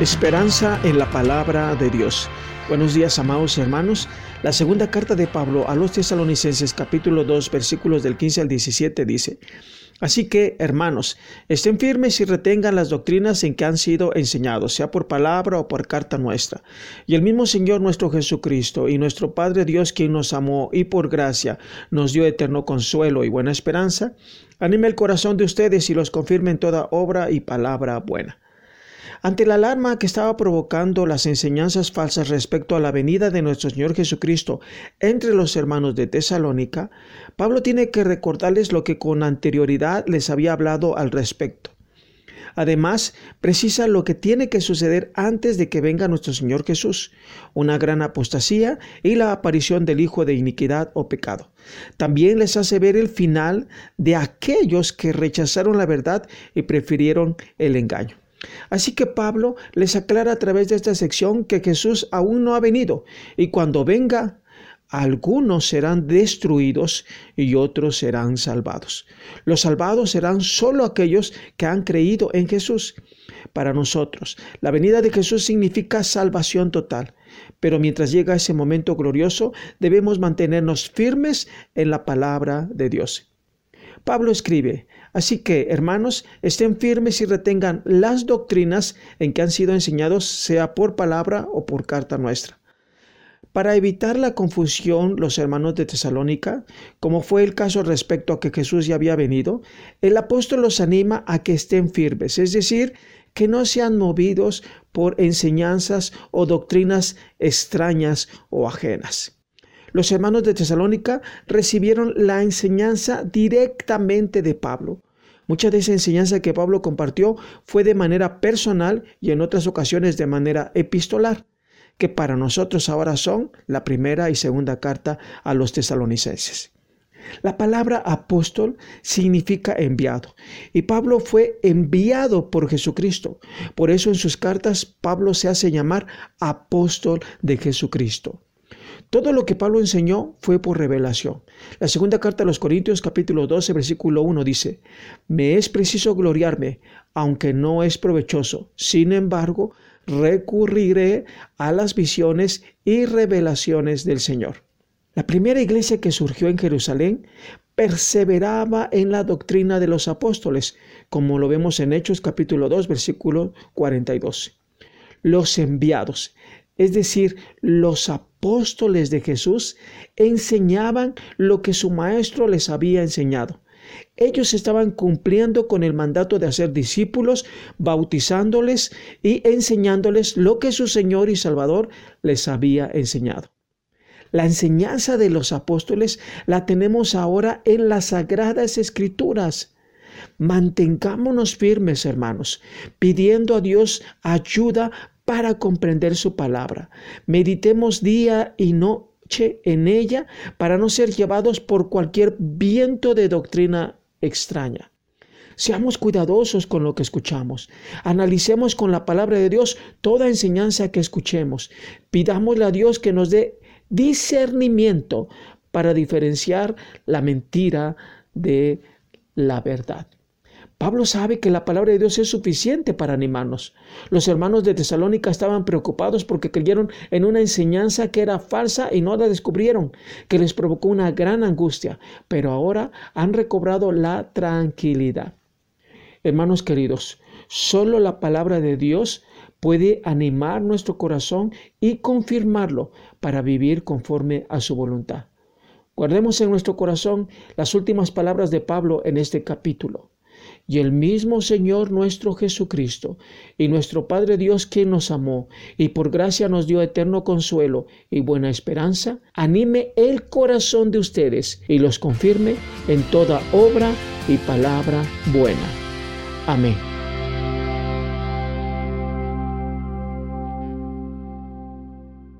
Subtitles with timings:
[0.00, 2.30] Esperanza en la palabra de Dios.
[2.68, 4.08] Buenos días, amados hermanos.
[4.44, 9.04] La segunda carta de Pablo a los tesalonicenses capítulo 2 versículos del 15 al 17
[9.04, 9.40] dice,
[9.98, 11.18] Así que, hermanos,
[11.48, 15.66] estén firmes y retengan las doctrinas en que han sido enseñados, sea por palabra o
[15.66, 16.62] por carta nuestra.
[17.04, 21.08] Y el mismo Señor nuestro Jesucristo y nuestro Padre Dios, quien nos amó y por
[21.08, 21.58] gracia
[21.90, 24.12] nos dio eterno consuelo y buena esperanza,
[24.60, 28.38] anime el corazón de ustedes y los confirme en toda obra y palabra buena.
[29.22, 33.70] Ante la alarma que estaba provocando las enseñanzas falsas respecto a la venida de nuestro
[33.70, 34.60] Señor Jesucristo
[35.00, 36.90] entre los hermanos de Tesalónica,
[37.36, 41.70] Pablo tiene que recordarles lo que con anterioridad les había hablado al respecto.
[42.58, 47.12] Además, precisa lo que tiene que suceder antes de que venga nuestro Señor Jesús,
[47.54, 51.52] una gran apostasía y la aparición del Hijo de iniquidad o pecado.
[51.96, 57.76] También les hace ver el final de aquellos que rechazaron la verdad y prefirieron el
[57.76, 58.16] engaño.
[58.70, 62.60] Así que Pablo les aclara a través de esta sección que Jesús aún no ha
[62.60, 63.04] venido
[63.36, 64.40] y cuando venga,
[64.88, 67.04] algunos serán destruidos
[67.36, 69.06] y otros serán salvados.
[69.44, 72.94] Los salvados serán solo aquellos que han creído en Jesús.
[73.52, 77.14] Para nosotros, la venida de Jesús significa salvación total.
[77.60, 83.27] Pero mientras llega ese momento glorioso, debemos mantenernos firmes en la palabra de Dios.
[84.08, 89.74] Pablo escribe, Así que, hermanos, estén firmes y retengan las doctrinas en que han sido
[89.74, 92.58] enseñados, sea por palabra o por carta nuestra.
[93.52, 96.64] Para evitar la confusión, los hermanos de Tesalónica,
[97.00, 99.60] como fue el caso respecto a que Jesús ya había venido,
[100.00, 102.94] el apóstol los anima a que estén firmes, es decir,
[103.34, 109.37] que no sean movidos por enseñanzas o doctrinas extrañas o ajenas.
[109.92, 115.02] Los hermanos de Tesalónica recibieron la enseñanza directamente de Pablo.
[115.46, 120.18] Mucha de esa enseñanza que Pablo compartió fue de manera personal y en otras ocasiones
[120.18, 121.46] de manera epistolar,
[121.96, 126.72] que para nosotros ahora son la primera y segunda carta a los tesalonicenses.
[127.42, 130.34] La palabra apóstol significa enviado
[130.72, 133.40] y Pablo fue enviado por Jesucristo.
[133.74, 136.06] Por eso en sus cartas Pablo se hace llamar
[136.40, 138.42] apóstol de Jesucristo.
[139.10, 141.42] Todo lo que Pablo enseñó fue por revelación.
[141.80, 144.80] La segunda carta a los Corintios capítulo 12 versículo 1 dice,
[145.28, 146.80] Me es preciso gloriarme,
[147.14, 148.70] aunque no es provechoso.
[148.76, 149.72] Sin embargo,
[150.06, 151.24] recurriré
[151.56, 154.64] a las visiones y revelaciones del Señor.
[155.14, 157.26] La primera iglesia que surgió en Jerusalén
[157.74, 160.76] perseveraba en la doctrina de los apóstoles,
[161.08, 164.60] como lo vemos en Hechos capítulo 2 versículo 42.
[165.22, 166.34] Los enviados
[166.78, 169.76] es decir, los apóstoles de Jesús
[170.16, 173.60] enseñaban lo que su maestro les había enseñado.
[174.16, 177.46] Ellos estaban cumpliendo con el mandato de hacer discípulos,
[177.78, 181.88] bautizándoles y enseñándoles lo que su Señor y Salvador
[182.22, 183.50] les había enseñado.
[184.30, 189.74] La enseñanza de los apóstoles la tenemos ahora en las sagradas escrituras.
[190.36, 192.60] Mantengámonos firmes, hermanos,
[192.98, 194.90] pidiendo a Dios ayuda
[195.28, 196.88] para comprender su palabra.
[197.26, 203.98] Meditemos día y noche en ella para no ser llevados por cualquier viento de doctrina
[204.22, 204.90] extraña.
[205.54, 207.68] Seamos cuidadosos con lo que escuchamos.
[208.04, 211.70] Analicemos con la palabra de Dios toda enseñanza que escuchemos.
[212.10, 213.58] Pidámosle a Dios que nos dé
[213.90, 215.28] discernimiento
[215.72, 216.74] para diferenciar
[217.04, 217.96] la mentira
[218.32, 218.80] de
[219.34, 220.06] la verdad.
[220.78, 223.74] Pablo sabe que la palabra de Dios es suficiente para animarnos.
[224.10, 229.00] Los hermanos de Tesalónica estaban preocupados porque creyeron en una enseñanza que era falsa y
[229.00, 229.90] no la descubrieron,
[230.28, 231.98] que les provocó una gran angustia,
[232.28, 235.34] pero ahora han recobrado la tranquilidad.
[236.22, 239.24] Hermanos queridos, solo la palabra de Dios
[239.58, 245.24] puede animar nuestro corazón y confirmarlo para vivir conforme a su voluntad.
[245.96, 250.10] Guardemos en nuestro corazón las últimas palabras de Pablo en este capítulo
[250.68, 253.16] y el mismo Señor nuestro Jesucristo
[253.56, 258.20] y nuestro Padre Dios quien nos amó y por gracia nos dio eterno consuelo y
[258.20, 262.54] buena esperanza, anime el corazón de ustedes y los confirme
[262.86, 263.90] en toda obra
[264.28, 265.66] y palabra buena.
[266.46, 266.87] Amén.